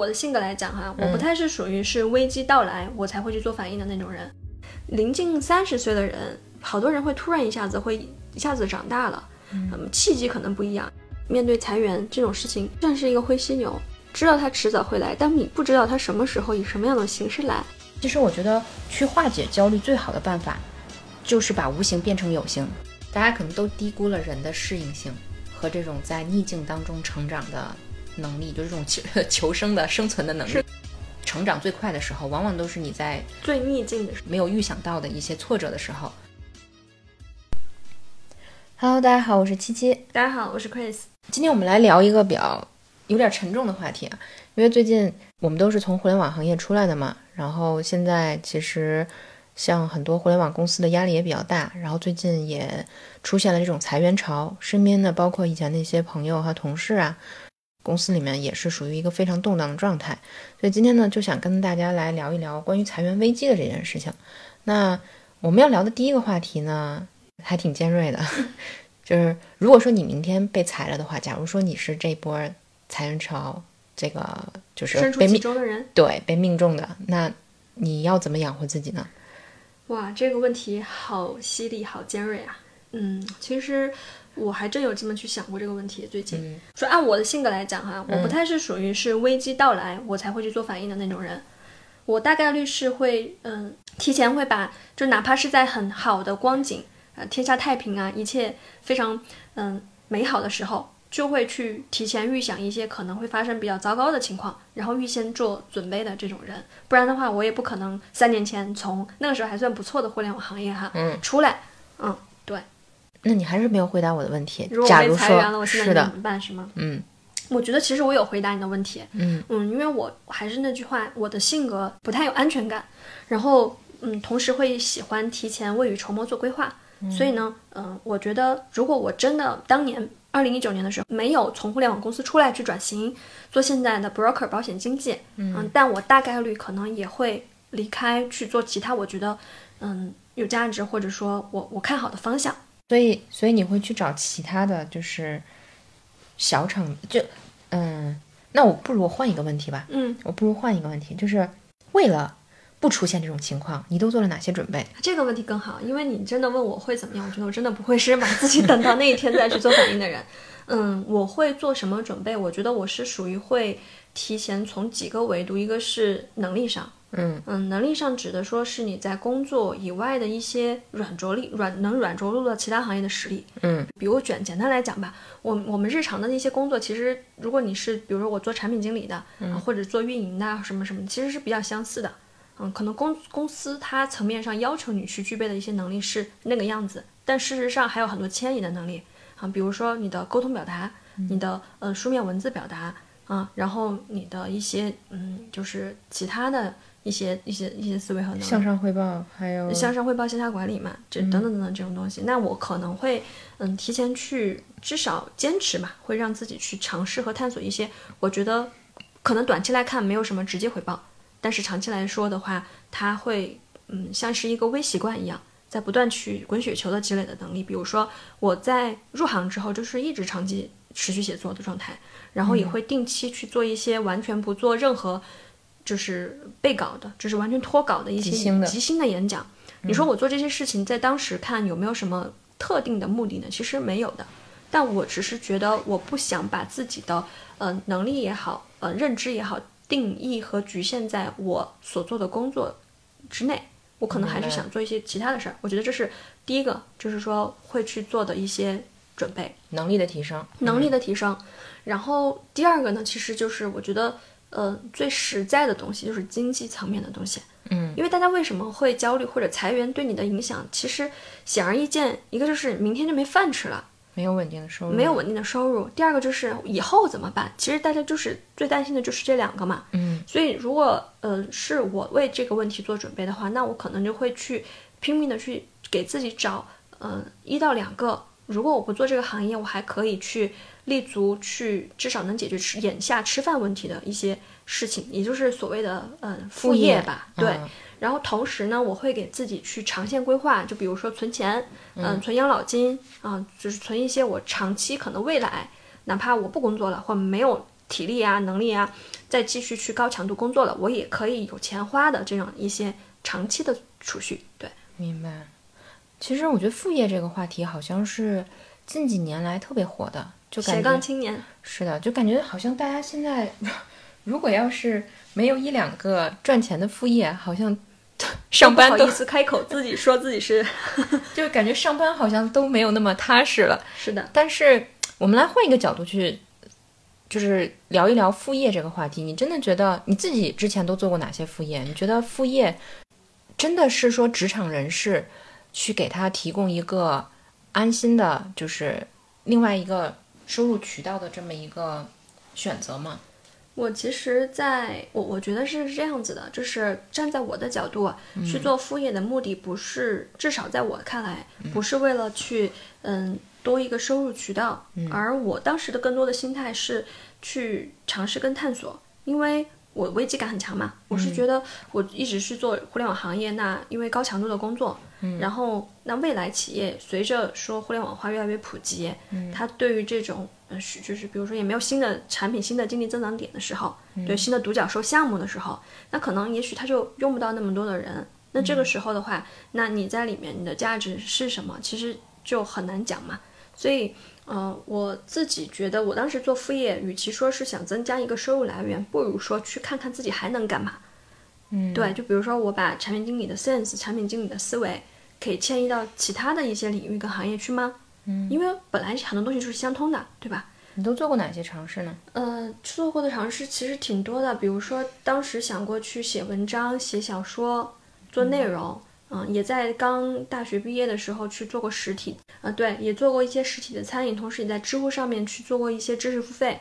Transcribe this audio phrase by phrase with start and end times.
[0.00, 4.34] 我的性格来讲哈，我不太是属于是危机到来我才会去做反应的那种人。
[4.86, 10.90] 临近三十岁的人，好多人会突然一下子会一下子长大了，嗯，契机可能不一样。
[11.28, 13.78] 面对裁员这种事情，像是一个灰犀牛，
[14.14, 17.62] 知道它迟早会来，但你不知道它什么时候以什么样的形式来。
[18.00, 20.56] 其实我觉得去化解焦虑最好的办法，
[21.22, 22.66] 就是把无形变成有形。
[23.12, 25.12] 大家可能都低估了人的适应性
[25.54, 27.76] 和这种在逆境当中成长的
[28.20, 30.62] 能力，就是这种求 求生的生存的能力。
[31.24, 36.10] 成长最快的时候，往往都是你在最逆境的时候，没有预想到的一些挫折的时候。
[38.76, 39.94] Hello，大家好，我是七七。
[40.12, 40.96] 大家好，我是 Chris。
[41.30, 42.66] 今天我们来聊一个比较
[43.08, 44.18] 有点沉重的话题啊，
[44.54, 49.06] 因为最近我们都是从互联网行业出来的嘛，然后现在其实。
[49.56, 52.86] 像很多互联网公司的压力也比较大，然后最近也
[53.22, 57.18] 出现了这种裁员潮，身边的包括以前那些朋友和同事啊，
[57.82, 60.18] 公司里面也是属于一个非常动荡的状态。
[60.60, 64.12] 所以今天呢，就想跟大家来聊一聊关于裁员危机的这件事情。
[64.64, 65.00] 那
[65.40, 67.08] 我们要聊的第一个话题呢，
[67.42, 68.20] 还挺尖锐的，
[69.04, 72.38] 就是如果说你明天被裁了的话，假如说你是这波
[72.88, 73.62] 裁员潮
[73.96, 77.32] 这个就是被命中的人，对，被命中的，那
[77.74, 79.06] 你要怎么养活自己呢？
[79.86, 82.58] 哇，这个问题好犀利，好尖锐啊！
[82.92, 83.92] 嗯，其实
[84.40, 86.06] 我还真有这么去想过这个问题。
[86.10, 91.42] 最近说按我的性格来讲哈，我不太是属于是危机到来我才会去做反应的那种人，
[92.06, 96.84] 我大概率是会嗯提前会把就哪怕是在很好的光景
[97.16, 99.20] 呃，天下太平啊，一切非常
[99.54, 100.92] 嗯美好的时候。
[101.10, 111.62] 就会去提前预想一些可能会发生比较糟糕的情况，然后预先做准备的这种人，不然的话，我也不可能三年前从那个时候还算不错的互联网行业哈，嗯，出来，
[111.98, 112.60] 嗯，对。
[113.22, 114.68] 那你还是没有回答我的问题。
[114.70, 116.40] 如果被裁员了，我现在怎么办？
[116.40, 116.70] 是吗？
[116.74, 117.02] 嗯，
[117.48, 119.02] 我觉得其实我有回答你的问题。
[119.12, 122.84] 嗯嗯，因为我还是那句话，我的性格不太有安全感，
[123.28, 126.74] 然后嗯，同时会喜欢提前未雨绸缪做规划，
[127.10, 130.08] 所以呢，嗯，我觉得如果我真的当年。
[130.32, 133.12] 二零一九年的时候，没有从互联网公司出来去转型
[133.50, 139.36] 做现在的 broker 保险经纪，嗯，但我大概率可能也会离开去做其他我觉得
[139.80, 142.54] 嗯有价值或者说我我看好的方向。
[142.90, 145.40] 所以，所以你会去找其他的就是
[146.36, 147.24] 小厂，就
[147.68, 148.20] 嗯，
[148.50, 151.48] 那我不如我换一个问题吧，嗯，我不如换一个问题，就是
[151.92, 152.36] 为了。
[152.80, 154.86] 不出现这种情况，你都做了哪些准备？
[155.02, 160.24] 这个问题更好，因为你真的问我会怎么样，我觉得我真的不会是把自己等到那一天再去做反应的人。
[160.64, 162.34] 嗯，我会做什么准备？
[162.34, 163.78] 我觉得我是属于会
[164.14, 167.42] 提前从几个维度，一个是能力上，嗯。
[167.46, 179.22] 嗯，能力上指的说是你在工作以外的一些软着力，软能软着陆到其他行业的实力，嗯，比如简简单来讲吧，我我们日常的那些工作，其实如果你是比如说我做产品经理的，
[179.64, 182.12] 或者做运营的什么什么，其实是比较相似的。
[182.58, 189.02] 嗯，可能公公司它层面上要求你去具备的一些能力是那个样子，但事实上还有很多迁移的能力。
[189.36, 190.90] 啊，比如说你的沟通表达，
[191.30, 192.94] 你的呃书面文字表达
[193.24, 203.22] 啊，然后你的一些嗯，就是其他的一些一些一些思维和能力，向上汇报，还有向上汇报、向下管理嘛，这等等等等这种东西，那我可能会
[203.58, 208.70] 嗯提前去至少坚持嘛，会让自己去尝试和探索一些，我觉得
[209.22, 211.02] 可能短期来看没有什么直接回报。
[211.40, 213.58] 但是长期来说的话，它会
[213.88, 215.40] 嗯像是一个微习惯一样，
[215.70, 217.62] 在不断去滚雪球的积累的能力。
[217.62, 218.10] 比如说
[218.40, 221.98] 我在入行之后，就是一直长期持续写作的状态，
[222.34, 225.22] 然后也会定期去做一些完全不做任何
[225.90, 228.30] 就是背稿的，就是完全脱稿的一些
[228.64, 229.44] 即兴的演讲。
[229.82, 233.48] 你说我做这些事情，在当时看有没有什么特定的目的呢？
[233.50, 234.24] 其实没有的，
[234.70, 237.24] 但我只是觉得我不想把自己的
[237.58, 239.58] 呃能力也好，呃认知也好。
[239.88, 242.76] 定义和局限在我所做的工作
[243.28, 243.60] 之内，
[243.98, 245.56] 我可能还是想做一些其他的事儿。
[245.62, 246.12] 我觉得这是
[246.46, 248.84] 第一个，就是说会去做的一些
[249.16, 251.36] 准备，能力的提升，能力的提升。
[251.82, 254.16] 然后第二个呢，其实就是我觉得，
[254.50, 257.40] 呃，最实在的东西就是经济层面的东西。
[257.70, 261.10] 嗯，因为大家为什么会焦虑或者裁员对你的影响，其实
[261.44, 263.84] 显而易见，一个就是明天就没饭吃了。
[264.12, 265.88] 没有稳定的收入，没有稳定的收入。
[265.90, 267.50] 第二个就是以后怎么办？
[267.56, 269.84] 其实大家就是最担心的就是这两个嘛。
[269.92, 274.64] 嗯，所以如果呃是我为这个问题做准备的话，那我可能就会去
[274.98, 276.66] 拼命的去给自己找
[276.98, 280.52] 呃一到两个，如果我不做这个行业，我还可以去
[280.90, 287.28] 立足去至少能解决吃眼下吃饭问题的一些事情，也就是所谓的嗯副业吧。
[287.34, 287.58] 对。
[287.98, 295.68] 然后同时呢，我会给自己去长线规划，就比如说存钱，嗯，存养老金啊，就是存一些我长期可能未来，
[296.04, 298.94] 哪怕我不工作了或没有体力啊、能力啊，
[299.28, 304.44] 再继续去高强度工作了，我也可以有钱花的这样一些长期的储蓄。
[304.56, 305.46] 对，明白。
[306.18, 308.42] 其实我觉得副业这个话题好像是
[308.90, 313.48] 近几年来特别火的，就感斜杠青年，是的，就感觉好像大家现在
[314.24, 317.78] 如果要是没有一两个赚钱的副业，好像
[318.50, 320.66] 上班都不好意思开口自己说自己是
[321.36, 323.80] 就感觉上班好像都没有那么踏实了。
[323.96, 324.84] 是的，但是
[325.18, 326.40] 我们来换一个角度去，
[327.28, 329.22] 就是聊一聊副业这个话题。
[329.22, 331.78] 你真的觉得你自己之前都做过哪些副业？
[331.84, 332.76] 你觉得副业
[333.56, 335.28] 真的是说职场人士
[335.72, 337.28] 去给他提供一个
[337.72, 339.06] 安心的，就是
[339.44, 342.06] 另外一个收入渠道的这么一个
[342.54, 343.20] 选择嘛？
[343.76, 352.72] 我其实在我我觉得是这样子的，就是站在我的角度啊，去做副业的目的不是，至少在我看来，不是为了去
[353.02, 357.06] 嗯多一个收入渠道，而我当时的更多的心态是
[357.40, 364.96] 去尝试跟探索，因为我危机感很强嘛，我是觉得我一直是做互联网行业，那因为高强度的工作，
[365.40, 369.12] 然后那未来企业随着说互联网化越来越普及，
[369.52, 373.96] 它对于这种呃是就是比如说也没有新的产品、新的经济增长点的时候，
[374.26, 375.78] 对新的独角兽项目的时候，
[376.10, 378.26] 那可能也许它就用不到那么多的人。
[378.52, 381.78] 那这个时候的话，那你在里面你的价值是什么？
[381.80, 383.38] 其实就很难讲嘛。
[383.80, 390.98] 所以，呃，我自己觉得，我当时做副业，与其说是想增加一个收入来源，不如说去看看自己还能干嘛。
[391.70, 395.02] 嗯，对，就比如说我把产品经理的 sense、产品经理的思维，
[395.42, 397.94] 可以迁移到其他的一些领域跟行业去吗？
[398.26, 400.66] 嗯，因为本来很多东西就是相通的，对吧？
[400.96, 402.14] 你都做过哪些尝试呢？
[402.34, 407.96] 呃，做过的尝试其实挺多的，比如说当时想过去写文章、写小说、
[408.30, 409.00] 做内容，嗯、
[409.48, 416.80] 也在刚大学毕业的时候去做过实体，呃，对，也做过一些实体的餐饮，同时也在知乎上面去做过一些知识付费。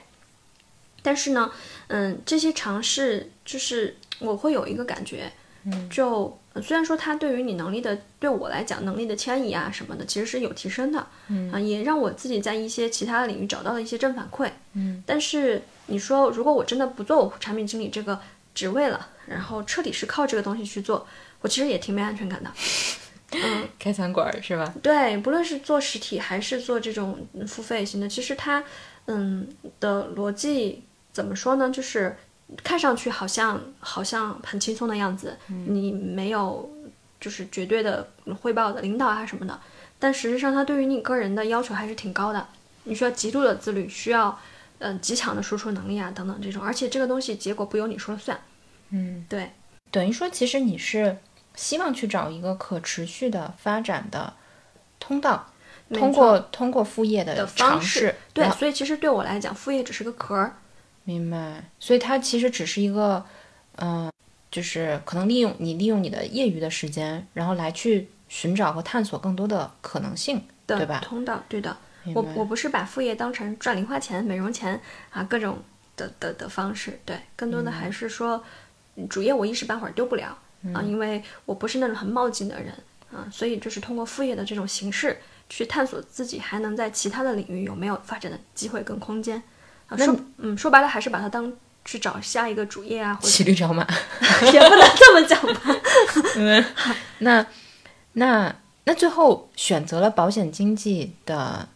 [1.02, 1.52] 但是呢，
[1.88, 5.32] 嗯，这些尝试就是我会有一个感觉，
[5.66, 11.52] 嗯，就呃虽然说它对于你能力的，对我来讲能力的迁移啊什么的，其实是有提升的，嗯。
[11.52, 18.20] 啊，也让我自己在一些其他的领域找到了一些正反馈，嗯，但是你说如果我真的不做我产品经理这个
[18.54, 21.08] 职位了，然后彻底是靠这个东西去做，
[21.42, 22.52] 我其实也挺没安全感的，
[23.32, 24.74] 嗯， 开餐馆儿是吧？
[24.84, 28.64] 对，不论是做实体还是做这种嗯付费型的，其实它
[29.06, 29.48] 嗯
[29.80, 31.70] 的逻辑怎么说呢？
[31.70, 32.16] 就是
[32.64, 36.70] 看上去好像好像很轻松的样子，你没有
[37.20, 38.10] 就是绝对的
[38.42, 39.60] 汇报的领导啊什么的，
[40.00, 42.48] 但实际上它对于你个人的要求还是挺高的，
[42.86, 44.30] 你需要极度的自律，需要
[44.80, 48.40] 嗯、呃极强的输出能力啊等等这种，而且这个东西结果不由你说了算，
[48.90, 49.52] 嗯，对，
[49.92, 51.18] 等于说其实你是
[51.56, 54.34] 希望去找一个可持续的发展的
[55.00, 55.52] 通道，
[55.94, 60.56] 通过通过副业的的方式，，对所以其实对我来讲，副业只是个壳儿，
[61.04, 63.26] 明白，所以它其实只是一个，
[63.78, 64.12] 嗯、
[64.52, 71.00] 就是可能利用你利用你的业余的时间，然后来去寻找和探索更多的可能性，对吧？
[71.04, 71.76] 通道，对的。
[72.16, 74.80] 我我不是把副业当成赚零花钱、美容钱
[75.12, 75.60] 啊各种
[75.98, 78.42] 的的的方式，对，更多的还是说，
[78.96, 80.38] 嗯主业我一时半会儿丢不了
[80.74, 82.74] 啊，因为我不是那种很冒进的人
[83.12, 85.20] 啊，所以就是通过副业的这种形式
[85.50, 89.42] 去探索自己还能在其他的领域有没有发展的机会跟空间
[89.88, 89.98] 啊。
[89.98, 91.52] 说嗯说白了还是把它当
[91.86, 93.88] 去找下一个主业啊，或者骑驴找马。
[94.54, 95.76] 也不能这么讲吧。
[97.20, 97.46] 那
[98.14, 101.70] 那那最后选择了保险经纪的，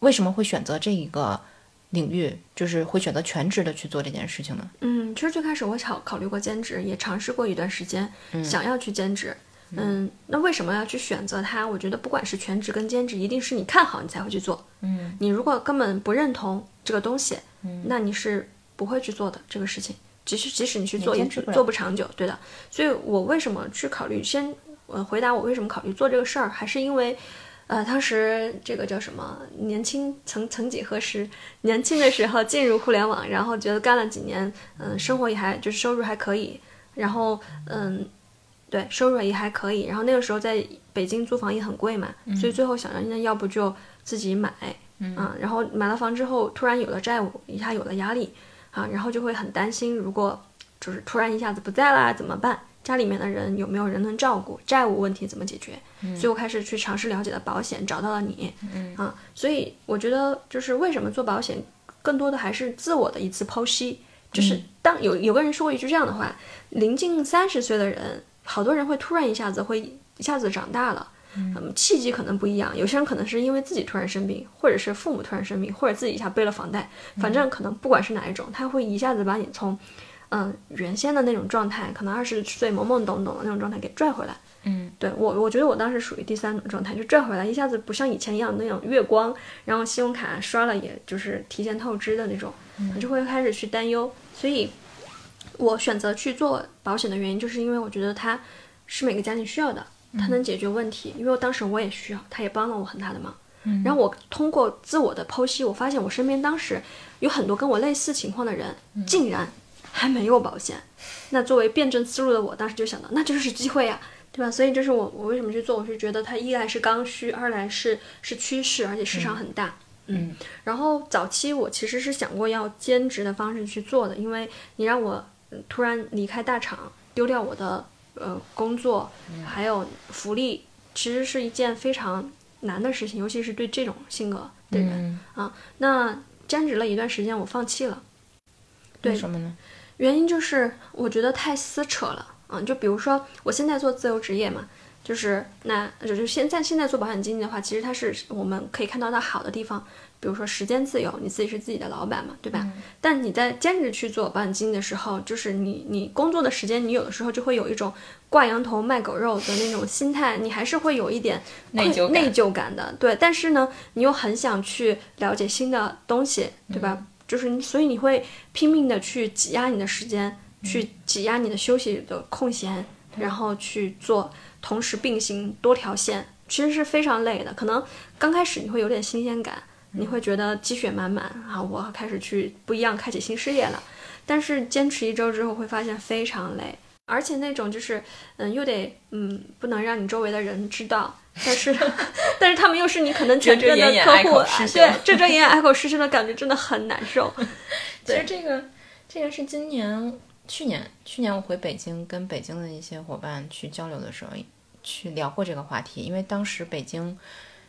[0.00, 1.40] 为什么会选择这一个
[1.92, 2.36] 领域？
[2.54, 4.70] 就是会选择全职的去做这件事情呢？
[4.80, 8.12] 嗯，其实最开始我考考虑过兼职，也尝试过一段时间，
[8.44, 9.36] 想要去兼职。
[9.74, 11.66] 嗯，那为什么要去选择它？
[11.66, 14.66] 我觉得不管是全职跟兼职，一定是你看好你才会去做。
[14.80, 19.96] 嗯，你如果根本不认同这个东西，嗯那你是不会去做的这个事情。
[20.24, 22.38] 即使即使你去做，也做不长久，对的。
[22.70, 24.54] 所以我为什么去考虑先
[24.86, 27.16] 呃回答我为什么考虑做这个事儿，还是因为。
[27.68, 29.38] 呃，当时这个叫什么？
[29.56, 31.28] 年轻曾曾几何时，
[31.62, 36.60] 年轻的时候进入互联网，然后觉得干了几年，嗯，生活也还就是收入还可以，
[36.94, 38.06] 然后嗯，
[38.68, 39.86] 对，收入也还可以。
[39.86, 44.52] 然后那个时候在北京租房也很贵嘛，所以最后想着那要不就自己买，
[45.16, 48.34] 啊，然后买了房之后突然有了债务，一下有了压力，
[48.72, 50.38] 啊，然后就会很担心，如果
[50.78, 52.60] 就是突然一下子不在啦怎么办？
[52.84, 54.58] 家里面的人有没有人能照顾？
[54.66, 55.78] 债务问题怎么解决？
[56.16, 58.52] 所以我开始去尝试了解了保险，找到了你，
[58.96, 61.62] 啊，所以我觉得就是为什么做保险，
[62.02, 64.00] 更多的还是自我的一次剖析。
[64.32, 66.34] 就是当有有个人说过一句这样的话，
[66.70, 69.78] 临近三十岁的人，好多人会突然一下子会
[70.16, 72.74] 一下子长大了，嗯，契机可能不一样。
[72.74, 79.78] 有些人可能是因为自己突然生病，或者是父母突然生病，或者自己一下背了房贷，反正可能不管是哪一种，他会一下子把你从
[80.34, 84.34] 嗯原先的那种状态，可能二十岁懵懵懂懂的那种状态给拽回来。
[84.64, 89.34] 嗯，对我，我觉得我当时属于第三种状态，就拽回来，一下子不像以前一样那种月光，
[89.64, 92.52] 然后信用卡刷了也就是提前透支的那种，
[92.98, 94.10] 就会开始去担忧。
[94.34, 94.70] 所以，
[95.58, 98.40] 我选择去做保险的原因，就是因为我觉得它
[98.86, 99.84] 是每个家庭需要的，
[100.18, 101.12] 它能解决问题。
[101.18, 103.34] 因为当时我也需要，它也帮了我很大的忙。
[103.84, 106.80] 然后我通过自我的剖析，我发现我身边当时
[107.20, 108.74] 有很多跟我类似情况的人，
[109.06, 109.48] 竟然
[109.92, 110.82] 还没有保险。
[111.30, 114.00] 那作为辩证思路的我，当时就想到，那就是机会呀。
[114.34, 114.50] 对吧？
[114.50, 115.76] 所以这是我我为什么去做？
[115.76, 119.76] 我是觉得它一来是刚需，二来是是趋势，而且市场很大。
[120.06, 120.34] 嗯。
[120.64, 125.22] 然后早期我其实是想过要兼职的方式去做的，因为你让我
[125.68, 129.10] 突然离开大厂，丢掉我的呃工作，
[129.44, 135.54] 还有福利，其实是一件非常难的事情，尤其是对这种性格的人啊。
[135.76, 138.02] 那兼职了一段时间，我放弃了。
[139.02, 139.54] 为什么呢？
[140.02, 142.26] 原因就是我觉得太撕扯了。
[142.48, 144.68] 嗯，就比如说我现在做自由职业嘛，
[145.04, 149.86] 就是那就是现在现在做保险经纪的话，其实它是我们可以看到它好的地方，
[150.18, 152.68] 比如说时间自由，你自己是自己的老板嘛，对吧？
[153.00, 157.90] 但你在兼职去做保险经纪的时候，就是你你工作的时间，你有的时候就会有一种
[158.28, 161.40] 挂羊头卖狗肉的那种心态，你还是会有一点
[161.70, 163.16] 内疚内疚感的，对。
[163.16, 166.98] 但是呢，你又很想去了解新的东西，对吧？
[167.32, 170.38] 就是所以你会拼命的去挤压你的时间。
[170.64, 172.86] 去挤压你的休息的空闲，
[173.16, 177.52] 然后去做，同时并行多条线，其实是非常累的。
[177.52, 177.84] 可能
[178.16, 179.60] 刚开始你会有点新鲜感，
[179.90, 183.82] 你会觉得积雪满满啊，我开始去不一样，开启新事业了。
[184.24, 188.02] 但是坚持一周之后，会发现非常累，而且那种就是，
[188.36, 191.76] 嗯，又得嗯，不能让你周围的人知道，但是
[192.40, 194.42] 但是他们又是你可能全任的客户，
[194.72, 197.32] 对，遮遮掩掩、爱口失声的感觉真的很难受。
[198.04, 198.64] 其实这个
[199.08, 200.18] 这个是今年。
[200.48, 204.32] 去年，去年我回北京，跟北京的一些伙伴去交流的时候，
[204.82, 206.02] 去聊过这个话题。
[206.02, 207.16] 因为当时北京，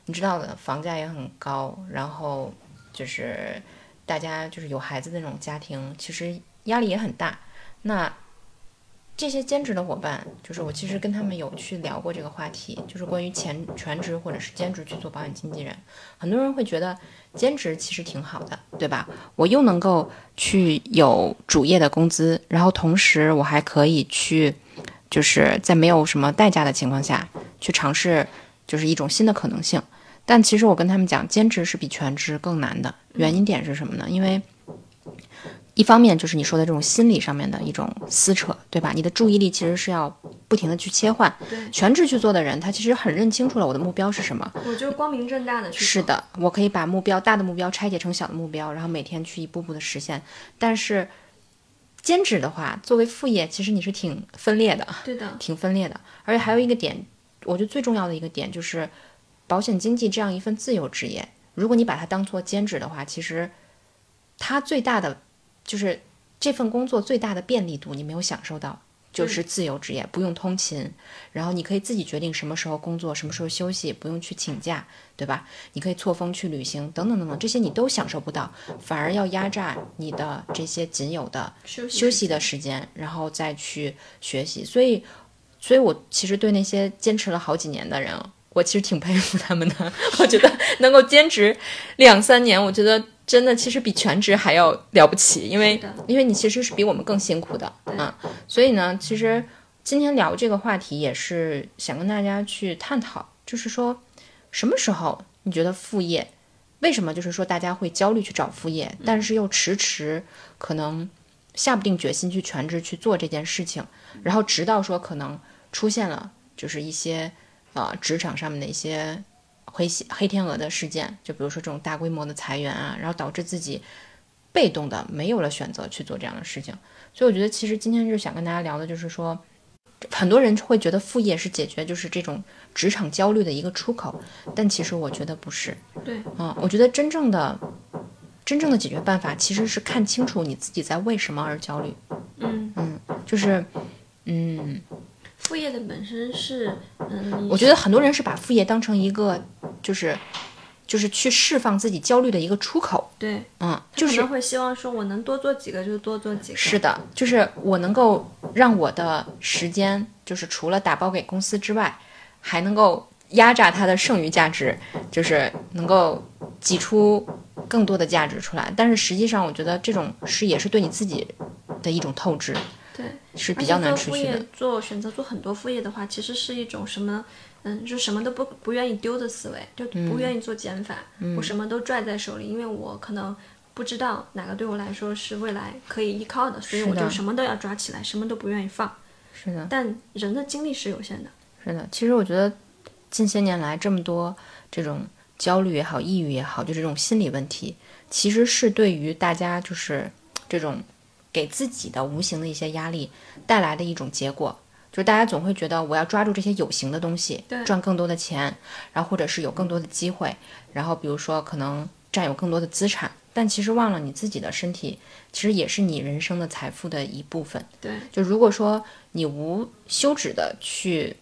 [0.05, 2.51] 你知道的，房价也很高，然后
[2.91, 3.61] 就是
[4.07, 7.39] 大家就是有孩子的那种家庭，其实压力也很大。
[7.83, 8.11] 那
[9.15, 15.73] 这些兼职的伙伴，就是我其实跟他们有去聊过这个话题，就是关于全全职或者是兼职去做保险经纪人。
[16.17, 16.97] 很多人会觉得
[17.35, 19.07] 兼职其实挺好的，对吧？
[19.35, 24.55] 我又能够去有主业的工资，然后同时我还可以去，
[25.11, 27.29] 就是在没有什么代价的情况下
[27.61, 28.27] 去尝试，
[28.65, 29.81] 就是一种新的可能性。
[30.25, 34.07] 但其实我跟他们讲，兼职是比全职更难的，原因点是什么呢？
[34.09, 34.41] 因为。
[35.75, 38.91] 一方面就是你说的这种心理上面的一种撕扯，对吧？
[38.93, 40.07] 你的注意力其实是要
[40.47, 41.35] 不停的去切换。
[41.49, 44.51] 对，全职去做的人，他其实很认清楚了我的目标是什么。
[44.67, 45.83] 我就光明正大的去。
[45.83, 50.21] 是的，我可以把目标大的目标拆解成小的目标，然后每天去一步步的实现。
[50.59, 51.09] 但是
[52.03, 54.87] 兼职的话，作为副业，其实你是挺分裂的。
[55.03, 55.99] 对的，挺分裂的。
[56.23, 57.03] 而且还有一个点，
[57.45, 58.87] 我觉得最重要的一个点就是，
[59.47, 63.49] 保险经纪这样一份自由职业，如果你把它当做兼职的话，其实
[64.37, 65.17] 它最大的。
[65.63, 66.01] 就是
[66.39, 70.91] 这份工作最大的便利度，你没有享受到，就是自由职业，不用通勤，
[71.31, 75.47] 然后你可以自己决定什么时候工作，什么时候休息，不用去请假，对吧？
[75.73, 84.65] 你可以错峰去旅行，等等等等，这些你都享受不到，反而要压榨你的这些仅有的休息的时间，然后再去学习。
[84.65, 85.03] 所以，
[85.59, 88.19] 所以我其实对那些坚持了好几年的人，
[88.53, 89.93] 我其实挺佩服他们的。
[90.19, 91.55] 我觉得能够坚持
[91.97, 93.03] 两三年，我觉得。
[93.25, 98.13] 真的，其实比全职还要了不起，因为因为你其实是比我们更辛苦的啊。
[98.49, 99.41] 所以呢，其实
[99.81, 103.97] 今天聊这个话题也是想跟大家去探讨，就是说
[104.51, 106.33] 什么时候你觉得副业，
[106.81, 110.21] 为什么就是说大家会焦虑去找副业，但是又迟迟
[110.57, 111.09] 可能
[111.55, 113.85] 下不定决心去全职去做这件事情，
[114.21, 115.39] 然后直到说可能
[115.71, 117.31] 出现了就是一些
[117.73, 119.23] 呃职场上面的一些。
[119.75, 123.81] 黑黑天鹅的事件，就比如说这种大规模的裁员啊，然后导致自己
[124.51, 126.75] 被动的没有了选择去做这样的事情。
[127.11, 129.39] 所以我觉得，其实今天就想跟大家聊的，就是说，
[130.11, 132.43] 很多人会觉得副业是解决就是这种
[132.75, 134.21] 职场焦虑的一个出口，
[134.53, 135.75] 但其实我觉得不是。
[136.05, 137.57] 对，嗯，我觉得真正的
[138.45, 141.91] 真正的解决办法其实是看清楚你自己在为什么而焦虑。
[142.37, 143.65] 嗯嗯，就是
[144.25, 144.79] 嗯。
[145.43, 146.75] 副业的本身是，
[147.09, 149.43] 嗯，我觉得很多人是把副业当成一个，
[149.81, 150.17] 就是，
[150.87, 153.11] 就是去释放自己焦虑的一个出口。
[153.19, 156.57] 对，嗯，就是会希望说我能多做几个就多做几个。
[156.57, 161.97] 是的，就是我能够让我的时间，就是除了打包给公司之外，
[162.41, 164.77] 还能够压榨它的剩余价值，
[165.11, 166.23] 就是能够
[166.59, 167.25] 挤出
[167.67, 168.73] 更多的价值出来。
[168.75, 171.27] 但是实际上，我觉得这种是也是对你自己
[171.81, 172.55] 的一种透支，
[172.95, 174.45] 对，是比较难持续的业。
[174.53, 177.25] 做选择做很多副业的话，其实是一种什么？
[177.63, 180.97] 嗯，就什么都不不愿意丢的思维，就嗯不愿意做减法。
[181.37, 183.33] 我什么都拽在手里，因为我可能
[183.73, 188.93] 不知道哪个对我来说是未来可以依靠的，所以我就什么都要抓起来，什么都不愿意放。
[189.33, 191.29] 是的，但人的精力是有限的，
[191.63, 191.87] 是的。
[191.89, 192.51] 其实我觉得
[193.09, 194.35] 近些年来这么多
[194.69, 195.07] 这种
[195.37, 197.77] 焦虑也好、抑郁也好，就这种心理问题，
[198.09, 200.11] 其实是对于大家就是
[200.49, 200.83] 这种
[201.33, 203.09] 给自己的无形的一些压力
[203.45, 204.57] 带来的一种结果。
[204.91, 208.55] 就是大家总会觉得我要抓住这些有形的东西，赚更多的钱，
[208.93, 210.37] 然后或者是有更多的机会，
[210.71, 214.99] 然后比如说可能占有更多的资产，但其实忘了你自己的身体，
[215.31, 217.65] 其实也是你人生的财富的一部分。
[217.81, 221.15] 对，就如果说你无休止的去，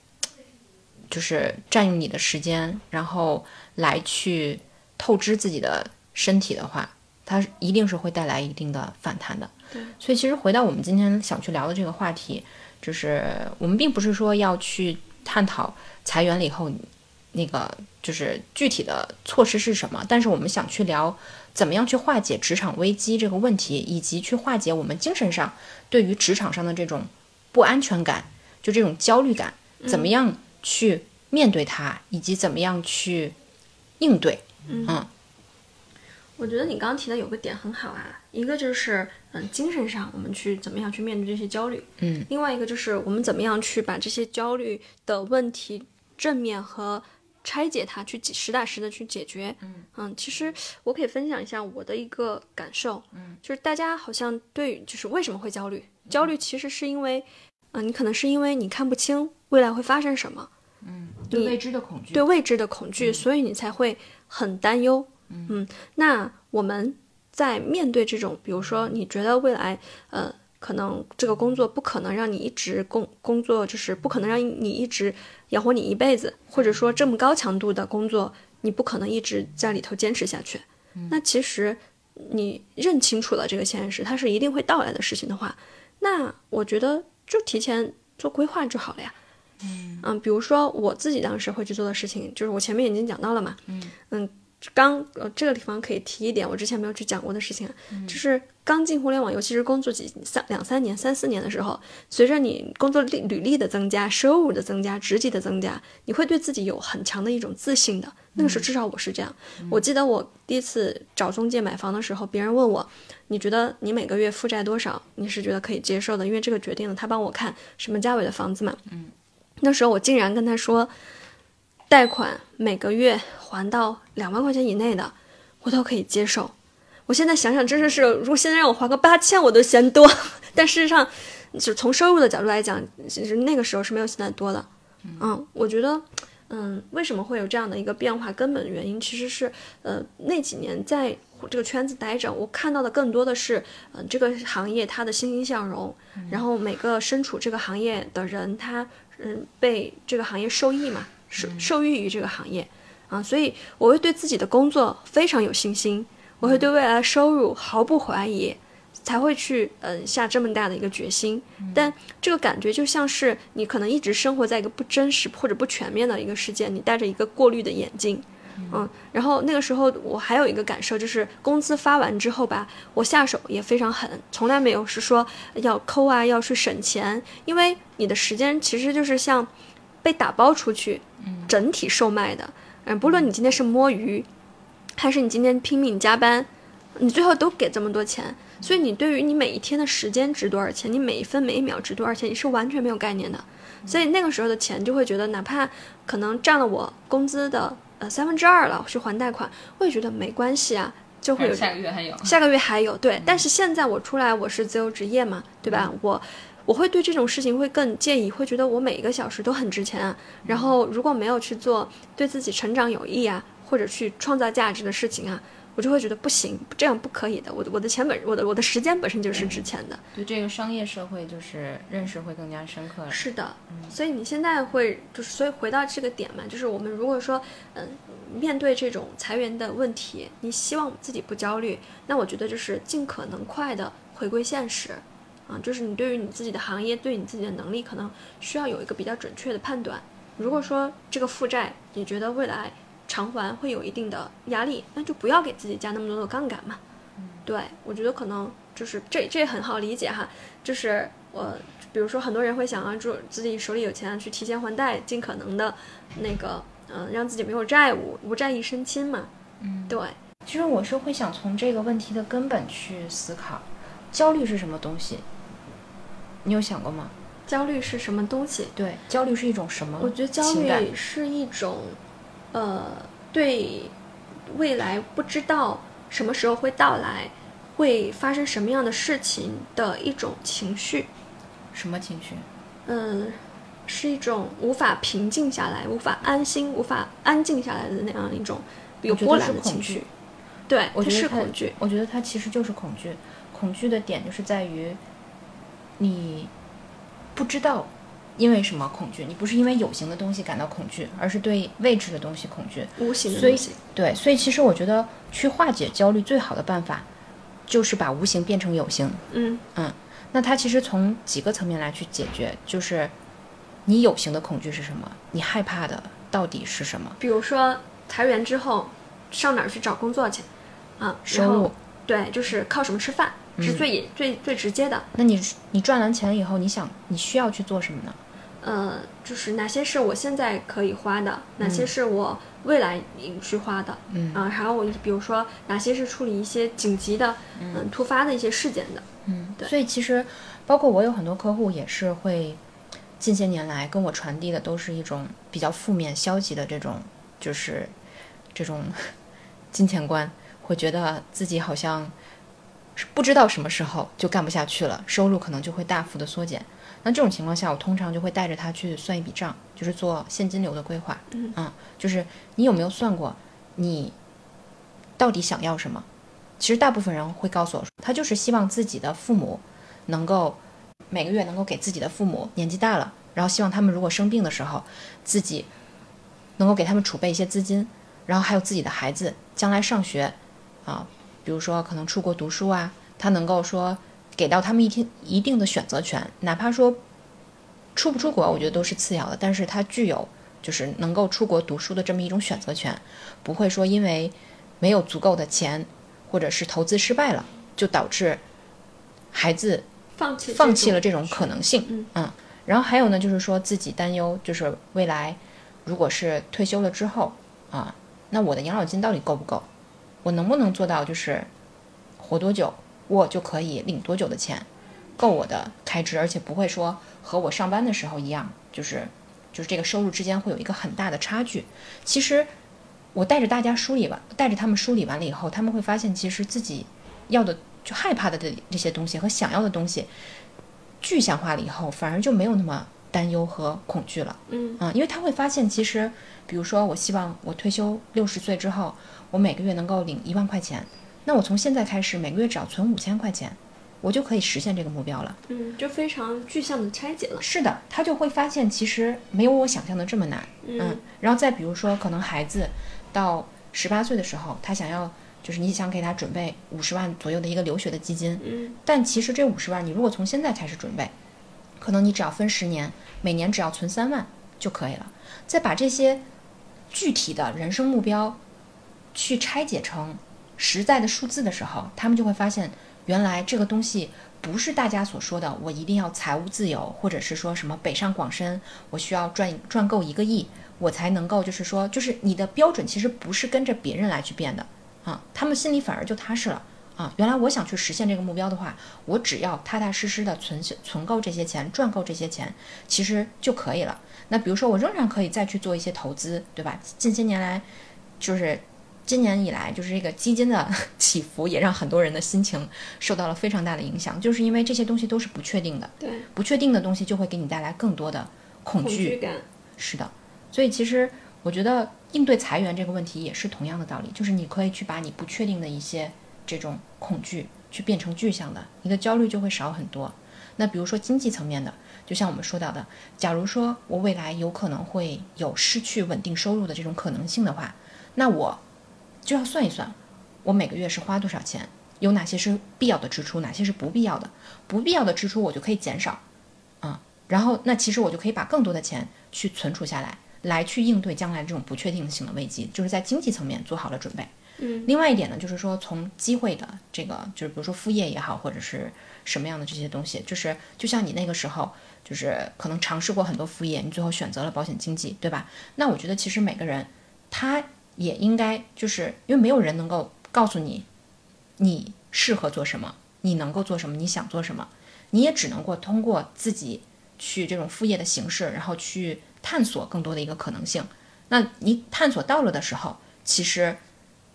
[1.10, 4.60] 就是占用你的时间，然后来去
[4.98, 6.90] 透支自己的身体的话，
[7.26, 9.50] 它一定是会带来一定的反弹的。
[9.72, 12.44] 对，所以其实回到我们今天想去聊的这个话题，
[12.82, 13.24] 就是
[13.58, 15.74] 我们并不是说要去探讨
[16.04, 16.72] 裁员了以后
[17.34, 17.70] 那个
[18.04, 21.18] 就是具体的措施是什么，但是我们想去聊
[21.54, 25.54] 怎么样去化解职场危机这个问题，以及去化解我们精神上
[25.90, 27.04] 对于职场上的这种
[27.52, 28.26] 不安全感，
[28.62, 29.54] 就这种焦虑感，
[29.88, 33.34] 怎么样去面对它，以及怎么样去
[34.00, 34.40] 应对。
[34.68, 35.06] 嗯
[36.42, 45.84] 我觉得你刚刚提的有个点很好啊，一个就是嗯精神上我们去怎么样去面对这些焦虑，嗯，另外一个就是我们怎么样去把这些焦虑的问题
[46.18, 47.00] 正面和
[47.44, 49.56] 拆解它，去实打实的去解决。
[49.98, 50.52] 嗯其实
[50.84, 55.86] 我可以分享一下我的一个感受，嗯，就是大家好像对就是为什么会焦虑？
[56.10, 57.24] 焦虑其实是因为，
[57.74, 60.50] 嗯、你可能是因为你看不清未来会发生什么，
[60.88, 63.96] 嗯对未知的恐惧，对未知的恐惧，所以你才会
[64.26, 65.06] 很担忧。
[65.50, 66.96] 嗯，那我们
[67.32, 75.14] 在面对这种，比如说你觉得未来，呃，可能这个工作不可能让你一直工工作，就是不可能让你一直
[75.50, 80.62] 养活你一辈子，或者说这么高强度的工作，你不可能一直在里头坚持下去。
[81.10, 81.78] 那其实
[82.32, 85.56] 你认清楚了这个现实，它是一定会到来的事情的话，
[86.00, 89.14] 那我觉得就提前做规划就好了呀。
[90.04, 93.56] 嗯比如说我自己当时会去做的事情，就是我前面已经讲到了嘛。
[94.10, 94.28] 嗯
[94.74, 97.74] 刚呃这个地方可以提一点，我之前没有去讲过的事情啊，
[98.08, 108.12] 就是刚进互联网，尤其是工作几三两三年、三四年的时候，随着你工作履履历的增加、收入的增加、职级的增加，你会对自己有很强的一种自信的。
[108.34, 109.36] 那个时候至少我是这样。
[109.70, 112.88] 我记得我第一次找中介买房的时候，别人问我，
[113.28, 116.26] 你觉得你每个月负债多少，你是觉得可以接受的？
[116.26, 118.78] 因为这个决定了他帮我看什么价位的房子嘛。
[118.92, 119.12] 嗯，
[119.62, 120.88] 那时候我竟然跟他说，
[121.92, 125.12] 贷款每个月还到两万块钱以内的，
[125.62, 126.50] 我都可以接受。
[127.06, 130.10] 我现在想想，真的是，如果现在让我还个八千，我都嫌多。
[130.56, 131.06] 但事实上，
[131.60, 134.66] 就从收入的角度来讲，其实那个时候是没有现在多的。
[135.20, 136.02] 嗯，我觉得，
[136.48, 138.32] 嗯，为什么会有这样的一个变化？
[138.32, 139.52] 根本的原因其实是，
[139.82, 141.14] 呃，那几年在
[141.50, 145.94] 这个圈子待着，我看到的更多的是，嗯、这个行业它的欣欣向荣，
[146.30, 152.68] 然后每个身处这个行业的人，他嗯被这个行业受益嘛，受受益于这个行业。
[153.10, 156.06] 啊，所以我会对自己的工作非常有信心，
[156.40, 158.56] 我会对未来的收入毫不怀疑。
[159.04, 161.42] 才会去嗯下这么大的一个决心，
[161.74, 161.92] 但
[162.22, 168.22] 这个感觉就像是你可能一直生活在一个不真实或者不全面的一个世界，你戴着一个过滤的眼镜，
[168.72, 179.48] 嗯，然后那个时候我还有一个感受就是工资发完之后吧，我下手也非常狠，从来没有是说要抠啊要去省钱，因为你的时间其实就是像
[180.04, 181.02] 被打包出去，
[181.48, 182.50] 整体售卖的，
[182.86, 184.24] 嗯，不论你今天是摸鱼，
[184.96, 186.46] 还是你今天拼命加班，
[187.00, 193.44] 你最后都给这么多钱，所以你对于你每一天的时间值多少钱，你每一分每一秒值多少钱，你是完全没有概念的。
[193.86, 195.68] 所以那个时候的钱就会觉得，哪怕
[196.06, 205.92] 可能占了我工资的呃三分之二了，去还贷款，我也觉得没关系啊，就会有下个月还有，下个月还有对，但是现在我出来我是自由职业嘛，对吧？
[206.02, 206.22] 我
[206.66, 210.16] 我会对这种事情会更介意，会觉得我每一个小时都很值钱啊。
[210.46, 215.42] 然后如果没有去做对自己成长有益啊，或者去创造价值的事情啊，
[215.76, 217.52] 我就会觉得不行，这样不可以的。
[217.54, 219.98] 我的我的钱本我的我的时间本身就是值钱的。
[220.16, 223.12] 对这个商业社会就是认识会更加深刻了。
[223.12, 223.56] 是的，
[223.90, 227.42] 所以你现在会就是，所以回到这个点嘛，就是我们如果说，
[227.74, 227.88] 嗯，
[228.34, 234.92] 面对这种裁员的问题，你希望自己不焦虑，那我觉得就是尽可能快的回归现实，
[235.52, 238.10] 啊，就是你对于你自己的行业，对你自己的能力，可能
[238.40, 240.02] 需要有一个比较准确的判断，
[240.38, 242.72] 如果说这个负债你觉得未来
[243.08, 246.78] 偿还会有一定的压力，那就不要给自己加那么多的杠杆嘛。
[247.44, 250.30] 对我觉得可能就是这这也很好理解哈，
[250.64, 251.58] 就是我
[251.92, 255.76] 比如说很多人会想啊，就自己手里有钱去提前还贷，尽可能的
[256.20, 259.28] 那个嗯、让自己没有债务，无债一身轻嘛。
[259.62, 260.00] 嗯，对，
[260.46, 263.62] 其实我是会想从这个问题的根本去思考，
[264.12, 265.20] 焦虑是什么东西？
[266.44, 267.10] 你有想过吗？
[267.48, 268.68] 焦虑是什么东西？
[268.76, 270.00] 对，焦虑是一种什么？
[270.02, 271.80] 我觉得焦虑是一种，
[272.54, 272.86] 呃，
[273.34, 273.84] 对
[274.58, 277.30] 未来不知道什么时候会到来，
[277.76, 281.08] 会发生什么样的事情的一种情绪。
[281.74, 282.36] 什么情绪？
[282.88, 283.32] 嗯，
[283.86, 288.60] 是一种无法平静下来、无法安心、无法安静下来的那样一种
[289.02, 290.04] 有波澜的情绪。
[290.68, 291.74] 对，它我觉得它是恐惧。
[291.80, 293.14] 我觉得它其实就是恐惧。
[293.52, 294.96] 恐惧的点就是在于，
[296.02, 296.48] 你
[297.36, 297.86] 不知道
[298.38, 299.26] 因为什么恐惧。
[299.26, 302.86] 你不是因为有形的东西感到恐惧，而是对未知的东西恐惧。
[302.98, 303.40] 无形的
[303.94, 307.04] 对，所以其实我觉得去化解焦虑最好的办法，
[307.68, 309.12] 就是把无形变成有形。
[309.32, 309.94] 嗯嗯
[310.32, 313.10] 那它其实从几个层面来去解决，就是
[313.86, 315.12] 你有形的恐惧是什么？
[315.32, 317.16] 你害怕的到底是什么？
[317.20, 318.90] 比如说裁员之后
[319.30, 320.42] 上哪儿去找工作去
[321.00, 321.16] 啊？
[321.36, 321.72] 然后收入。
[322.12, 323.78] 对，就是靠什么吃饭，这是嗯。
[323.78, 325.02] 最最最直接的。
[325.14, 328.14] 那你你赚完钱以后，你想你需要去做什么呢？
[328.64, 333.00] 呃，就是哪些是我现在可以花的，哪些是我未来
[333.42, 334.34] 去花的，嗯。
[334.34, 339.70] 啊，还有我比如说哪些是处理一些紧急的，嗯，突发的一些事件的，嗯，对。
[339.70, 340.26] 所以其实
[340.68, 342.58] 包括我有很多客户也是会
[343.18, 347.02] 近些年来跟我传递的都是一种比较负面、消极的这种，
[347.40, 347.88] 就是
[348.54, 348.84] 这种
[349.72, 350.30] 金钱观，
[350.64, 352.10] 会觉得自己好像
[352.96, 356.66] 是不知道什么时候就干不下去了，收入可能就会大幅的缩减。
[357.04, 361.18] 那这种情况下，我通常就会带着他去算一笔账，就是做现金流的规划。
[361.32, 363.36] 嗯啊，就是你有没有算过
[363.76, 364.14] 你
[365.18, 366.04] 到底想要什么？
[366.60, 369.60] 其实大部分人会告诉我说，他就是希望自己的父母
[370.06, 370.56] 能够
[371.10, 374.84] 每个月能够给自己的父母年纪大了，然后希望他们如果生病的时候，
[375.24, 375.66] 自己
[376.58, 377.88] 能够给他们储备一些资金，
[378.28, 380.32] 然后还有自己的孩子将来上学
[380.92, 381.08] 啊，
[381.46, 383.98] 比如说可能出国读书啊，他能够说
[384.36, 386.94] 给到他们一天一定的选择权，哪怕说
[387.96, 390.28] 出不出国，我觉得都是次要的，但是他具有
[390.62, 393.00] 就是能够出国读书的这么一种选择权，
[393.44, 394.32] 不会说因为
[394.80, 395.86] 没有足够的钱，
[396.30, 398.38] 或者是投资失败了，就导致
[399.32, 399.84] 孩子
[400.18, 402.06] 放弃放弃了这种可能性。
[402.14, 402.30] 嗯
[402.64, 405.36] 然后还有呢，就是说自己担忧，就是未来
[405.84, 407.34] 如果是退休了之后
[407.72, 407.94] 啊，
[408.30, 409.62] 那我的养老金到底够不够？
[410.24, 411.44] 我能不能做到就是
[412.18, 412.74] 活多久
[413.08, 414.66] 我就可以领多久的钱，
[415.18, 419.08] 够我的开支，而且不会说和我上班的时候一样，就是
[419.52, 421.66] 就是这个收入之间会有一个很大的差距。
[422.06, 422.48] 其实
[423.14, 426.86] 我带着大家梳理完，带着他们梳理完了以后，他们会发现，其实自己
[427.28, 430.06] 要的就害怕的这这些东西和想要的东西
[431.02, 434.38] 具象化了以后，反而就没有那么担忧和恐惧了。
[434.50, 436.10] 嗯啊，因为他会发现，其实，
[436.48, 438.96] 比如说，我希望我退休六十岁之后，
[439.32, 440.86] 我每个月能够领一万块钱，
[441.26, 443.52] 那我从现在开始每个月只要存五千块钱，
[444.02, 445.38] 我就可以实现这个目标了。
[445.48, 447.42] 嗯，就非常具象的拆解了。
[447.42, 450.44] 是的，他就会发现其实没有我想象的这么难。
[450.68, 452.70] 嗯然后再比如说，可能孩子
[453.14, 461.10] 到十八岁的时候，他想要就是你想给他准备五十万左右的一个留学的基金，嗯但其实这五十万，你如果从现在开始准备，
[461.80, 462.92] 可能你只要分十年，
[463.22, 464.28] 每年只要存三万
[464.60, 465.12] 就可以了。
[465.48, 466.20] 再把这些
[466.90, 468.38] 具体的人生目标
[469.14, 470.16] 去拆解成
[470.58, 472.72] 实在的数字的时候，他们就会发现，
[473.06, 474.10] 原来这个东西
[474.42, 480.48] 不是大家所说的我一定要财务自由，或者是说什么北上广深，我需要赚赚够一个亿，
[480.80, 484.66] 我才能够就是说，就是你的标准其实不是跟着别人来去变的
[485.04, 486.62] 啊，他们心里反而就踏实了。
[486.98, 492.54] 啊，原来我想去实现这个目标的话，我只要踏踏实实的存存够这些钱，赚够这些钱，
[492.88, 494.00] 其实就可以了。
[494.28, 496.80] 那比如说，我仍然可以再去做一些投资，对吧？
[497.00, 497.60] 近些年来，
[498.20, 498.60] 就是
[499.12, 500.66] 今年以来，就是这个基金的
[500.98, 502.66] 起伏，也让很多人的心情
[502.98, 508.26] 受到了非常大的影响，就是因为这些东西都是不确定的，对，不确定的东西就会给你带来更多的
[508.64, 508.88] 恐惧。
[508.88, 509.34] 恐惧感。
[509.76, 510.10] 是的，
[510.50, 511.12] 所以其实
[511.44, 516.10] 我觉得应对裁员这个问题也是同样的道理，就是你可以去把你不确定的一些
[516.48, 520.14] 这种恐惧去变成具象的，你的焦虑就会少很多。
[520.56, 521.74] 那比如说经济层面的，
[522.06, 527.76] 就像我们说到的，假如说我未来有可能会有失去稳定收入的这种可能性的话，
[528.16, 528.58] 那我
[529.22, 529.94] 就要算一算，
[530.44, 531.68] 我每个月是花多少钱，
[532.00, 534.30] 有哪些是必要的支出，哪些是不必要的。
[534.68, 536.20] 不必要的支出我就可以减少，
[536.80, 544.28] 啊，然后那其实我就可以把更多的钱去存储下来，来去应对将来这种不确定性的危机，就是在经济层面做好了准备。
[544.58, 548.92] 嗯，另外一点呢，就是说从机会的这个，就是比如说副业也好，或者是
[549.26, 551.72] 什么样的这些东西，就是就像你那个时候，
[552.04, 555.50] 就是可能尝试过很多副业，你最后选择了保险经纪，对吧？
[555.76, 556.86] 那我觉得其实每个人
[557.32, 557.64] 他
[557.96, 560.84] 也应该，就是因为没有人能够告诉你
[561.58, 564.68] 你适合做什么，你能够做什么，你想做什么，
[565.12, 566.82] 你也只能够通过自己
[567.18, 570.84] 去这种副业的形式，然后去探索更多的一个可能性。
[571.30, 573.78] 那你探索到了的时候，其实。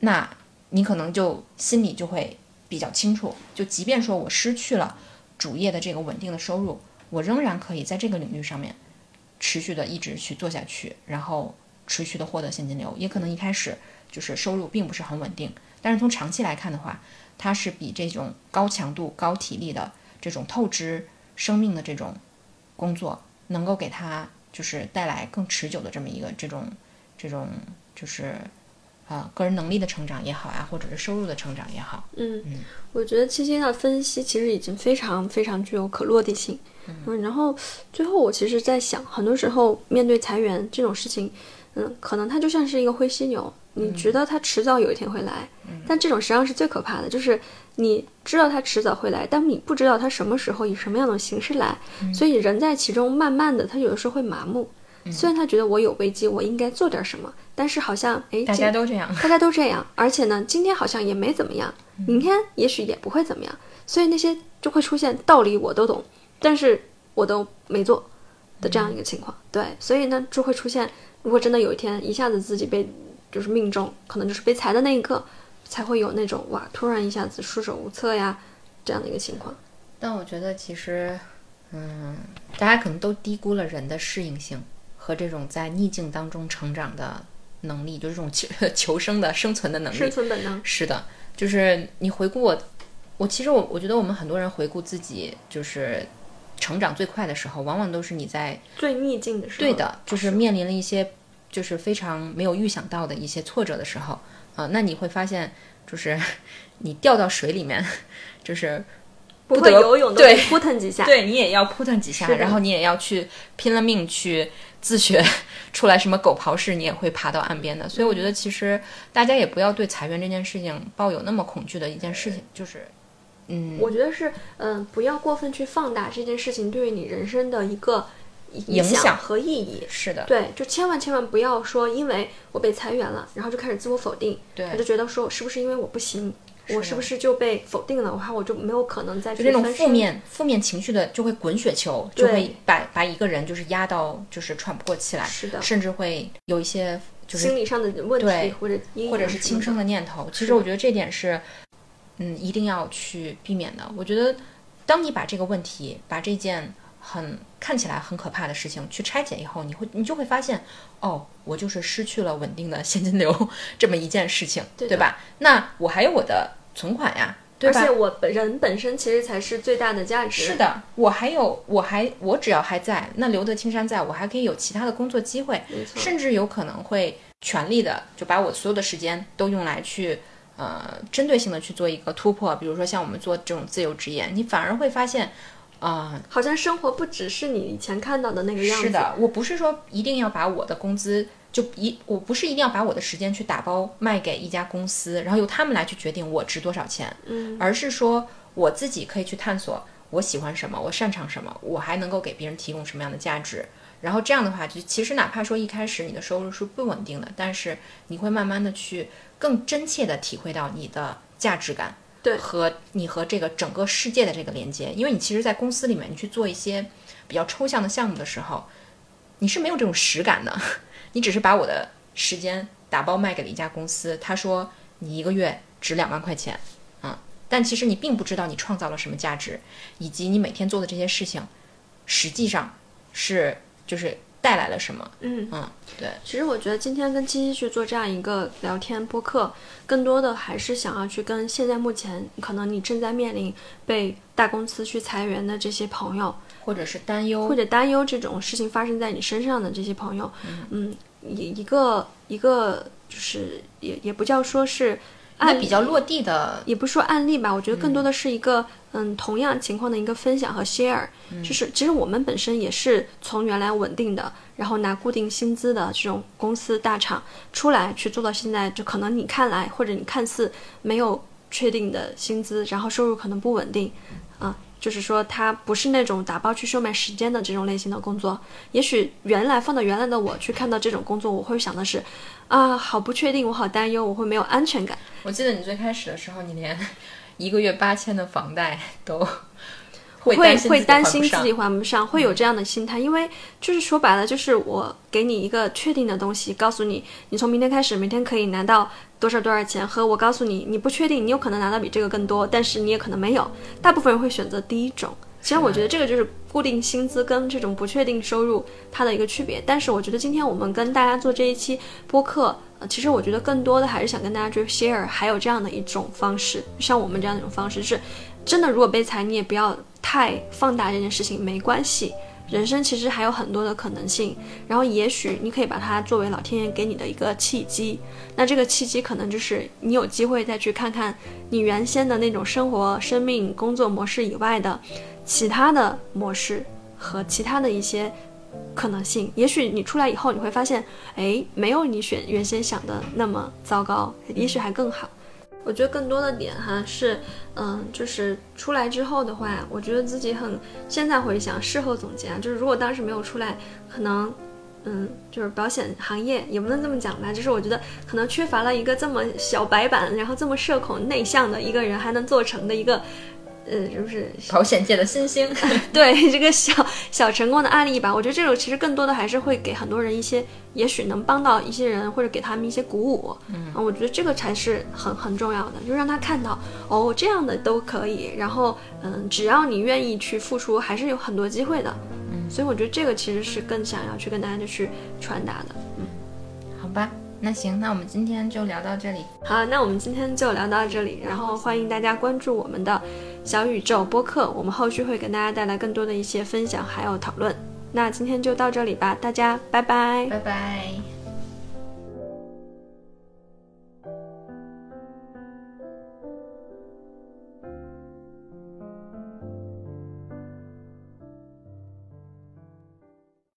[0.00, 0.28] 那
[0.68, 2.38] 你可能就心里就会
[2.68, 4.98] 比较清楚，就即便说我失去了
[5.38, 8.76] 主业的这个稳定的收入，我仍然可以在这个领域上面
[9.40, 11.54] 持续的一直去做下去，然后
[11.86, 12.94] 持续的获得现金流。
[12.96, 13.76] 也可能一开始
[14.10, 17.00] 就是收入并不是很稳定，但是从长期来看的话，
[17.36, 22.14] 它是比这种高强度、高体力的这种透支生命的这种
[22.76, 26.64] 工作，能够给他就是带来更持久的这么一个这种
[27.16, 27.48] 这种
[27.94, 28.34] 就是。
[29.08, 32.08] 啊，个人能力的成长也好啊，或者是收入的成长也好。
[32.16, 32.58] 嗯嗯，
[32.92, 36.58] 我觉得七七的分析其实已经非常非常具有可落地性。
[36.88, 37.56] 嗯，然后
[37.92, 41.32] 最后我其实在想，很多时候面对裁员这种事情，
[41.76, 45.48] 嗯，可能它就像是一个灰犀牛，你觉得它迟早有一天会来，
[45.86, 47.38] 但这种实际上是最可怕的，就是
[47.76, 51.76] 你知道它迟早会来，但你不知道它什么时候以什么样的形式来，
[52.12, 54.68] 所以人在其中慢慢的，他有的时候会麻木。
[55.12, 61.72] 虽然他觉得我有危机，我应该做点什么，但是好像哎，大家都这样，大家都这样，而且呢，今天好像也没怎么样，
[62.08, 63.54] 明天也许也不会怎么样，
[63.86, 66.02] 所以那些就会出现道理我都懂，
[66.40, 66.80] 但是
[67.14, 68.04] 我都没做
[68.60, 69.36] 的这样一个情况。
[69.50, 70.90] 对，所以呢，就会出现，
[71.22, 72.88] 如果真的有一天一下子自己被
[73.30, 75.24] 就是命中，可能就是被裁的那一刻，
[75.64, 78.38] 才会有那种哇，突然一下子束手无策呀
[78.84, 79.54] 这样的一个情况。
[79.98, 81.18] 但我觉得其实，
[81.72, 82.16] 嗯，
[82.58, 84.62] 大家可能都低估了人的适应性。
[84.98, 87.24] 和这种在逆境当中成长的
[87.60, 90.60] 能力，就是这种求 求生的生存的能力，生存本能。
[90.64, 91.04] 是的，
[91.36, 92.60] 就是你回顾我，
[93.16, 96.04] 我其实我我觉得我们很多人回顾自己，就是
[96.58, 99.60] 成长最快的时候，往往都是你在最逆境的时候。
[99.60, 101.12] 对的，就是面临了一些
[101.50, 104.18] 就是非常没有预想到的一些挫折的时候
[104.56, 105.52] 啊，那你会发现，
[105.86, 106.18] 就是
[106.78, 107.84] 你掉到水里面，
[108.44, 108.84] 就是。
[109.48, 115.24] 不会游泳的，扑腾几下，对你也要扑腾几下，然后你也要去拼了命去自学
[115.72, 117.88] 出来什么狗刨式，你也会爬到岸边的。
[117.88, 118.80] 所以我觉得，其实
[119.12, 122.88] 大家也不要对裁员这件事情抱有那么恐惧的一件事情，就是，
[123.48, 128.06] 嗯，我觉得是，嗯，不要过分去放大这件事情对于你人生的一个
[128.52, 129.16] 影响。
[129.16, 129.84] 和意义。
[129.88, 136.34] 是的，对，就千万千万不要说，因为我被裁员了，然后就开始自我否定，对，他就觉得说，是不是因为我不行？
[136.70, 138.12] 我是不是就被否定了？
[138.12, 148.76] 我怕我就没有可能再就那种负面负面情绪的就会滚雪球，就会把把一个人就是压到就是喘不过气来，是的，甚至会有一些就是心理上的问题或者
[149.08, 150.28] 或者是轻生的念头。
[150.32, 151.40] 其实我觉得这点是
[152.18, 153.90] 嗯一定要去避免的。
[153.96, 154.36] 我觉得
[154.84, 160.64] 当你把这个问题把这件很看起来很可怕的事情去拆解以后，你会你就会发现
[161.00, 161.26] 哦。
[161.46, 163.48] 我就是失去了稳定的现金流
[163.78, 165.16] 这么一件事情，对吧？
[165.38, 167.80] 那我还有我的存款呀，对吧？
[167.80, 170.42] 而且我本人本身其实才是最大的价值。
[170.42, 175.62] 是的，我还有，我还，我只要还在，那留得青山在，我还可以有其他的工作机会，
[175.94, 180.18] 甚至有可能会全力的就把我所有的时间都用来去，
[180.56, 182.54] 呃，针对性的去做一个突破。
[182.56, 185.32] 比如说像我们做这种自由职业，你反而会发现。
[185.78, 188.86] 啊，好像生活不只是你以前看到的那个样子。
[188.86, 197.14] 是的，我不是说一定要把我的工资就一，我不是一定要把我的时间去打包卖给一家公司，然后由他们来去决定我值多少钱。
[197.26, 203.62] 嗯，而是说我自己可以去探索我喜欢什么，我擅长什么，我还能够给别人提供什么样的价值。
[204.00, 207.76] 然后这样的话，就其实哪怕说一开始你的收入是不稳定的，但是
[208.08, 211.96] 你会慢慢的去更真切的体会到你的价值感。
[212.22, 216.84] 对，和你和这个整个世界的这个连接，因为你其实，在公司里面，你去做一些
[217.28, 218.66] 比较抽象的项目的时候，
[219.38, 220.60] 你是没有这种实感的。
[221.12, 226.58] 你只是把我的时间打包卖给了一家公司，他说你一个月值两万块钱，
[227.02, 227.16] 嗯，
[227.48, 229.60] 但其实你并不知道你创造了什么价值，
[229.98, 231.46] 以及你每天做的这些事情，
[232.06, 232.74] 实际上
[233.12, 234.18] 是就是。
[234.46, 235.10] 带来了什么？
[235.22, 236.08] 嗯嗯，对。
[236.24, 239.52] 其实我觉得今天跟七七去做这样一个聊天播客，
[239.86, 243.52] 更多的还是想要去跟现在目前可能你正在面临
[243.84, 246.32] 被大公司去裁员的这些朋友，
[246.64, 250.30] 或者是担忧，或者担忧这种事情发生在你身上的这些朋友，
[250.70, 250.94] 嗯，
[251.28, 254.96] 一一个一个就是也也不叫说是
[255.38, 261.06] 案比较落地的，也不是说案例吧，我觉得更多的是一个嗯同样情况的一个分享和 share，
[261.42, 267.22] 就是其实我们本身也是从原来稳定的，然后拿固定薪资的这种公司大厂
[267.52, 270.50] 出来去做到现在，就可能你看来或者你看似
[270.82, 273.92] 没有确定的薪资，然后收入可能不稳定，
[274.38, 274.56] 啊。
[274.78, 278.38] 就是说，它不是那种打包去售卖时间的这种类型的工作。
[278.70, 282.00] 也许原来放到原来的我去看到这种工作，我会想的是，
[282.48, 284.96] 啊，好不确定，我好担忧，我会没有安全感。
[285.22, 286.78] 我记得你最开始的时候，你连
[287.38, 289.26] 一个月八千的房贷都。
[290.20, 290.34] 会
[290.68, 293.30] 会担心自己还不上，会有这样的心态，因为
[293.60, 303.48] 就是说白了，就是我给你一个确定的东西，告诉你，你从明天开始，每天可以拿到多少多少钱，和我告诉你，你不确定，你有可能拿到比这个更多，但是你也可能没有。
[303.80, 305.16] 大部分人会选择第一种。
[305.46, 309.62] 其实我觉得这个就是固定薪资跟这种不确定收入它的一个区别。
[309.64, 311.78] 但是我觉得今天我们跟大家做这一期
[312.08, 318.00] 播客，呃，其实我觉得更多的还是想跟大家去 share，还有这样的一种方式，像我们这样的一种方式是。
[318.44, 322.12] 真的，如果被裁，你也不要太放大这件事情，没关系。
[322.48, 324.36] 人生其实还有很多的可能性，
[324.68, 327.98] 然后也许你可以把它作为老天爷给你的一个契机。
[328.36, 331.12] 那这个契机可能就是你有机会再去看看
[331.50, 334.80] 你原先的那种生活、生命、工作模式以外的
[335.26, 336.64] 其他的模式
[336.96, 338.10] 和其他的一些
[338.74, 339.30] 可能性。
[339.34, 340.82] 也许你出来以后，你会发现，
[341.16, 345.10] 哎，没有你选原先想的那么糟糕，也许还更好。
[345.64, 347.18] 我觉得更多的点哈是，
[347.56, 350.58] 嗯，就是出来之后的话，我觉得自己很
[350.88, 353.58] 现在回想，事后总结啊，就是如果当时没有出来，
[353.92, 354.32] 可能，
[354.84, 363.02] 嗯，就是保险行业也不能这么讲吧，就是我觉得可能缺乏了一个这么小白板，然后这么社恐内向的一个人还能做成的一个。
[363.68, 365.48] 呃，就是保险界的新星，
[365.92, 366.72] 对这个小
[367.10, 368.14] 小成功的案例吧。
[368.14, 373.36] 我觉得这种其实更多的还是会给很多人一些，也许能帮到一些人，或者给他们一些鼓舞。
[373.48, 378.32] 嗯，我觉得这个才是很很重要的，就让他看到哦，这样的都可以。
[378.36, 381.92] 然后，嗯，只要你愿意去付出，还是有很多机会的。
[382.32, 384.88] 嗯，所以我觉得这个其实是更想要去跟大家去
[385.20, 385.74] 传达的。
[385.98, 386.06] 嗯，
[386.80, 387.10] 好吧。
[387.40, 389.24] 那行，那我们今天就聊到这里。
[389.44, 393.00] 好，那我们今天就聊到这里，然后欢迎大家关注我们的
[393.44, 397.54] 小宇宙播客，我们后续会给大家带来更多的一些分享还有讨论。
[397.92, 401.15] 那今天就到这里吧，大家拜拜，拜拜。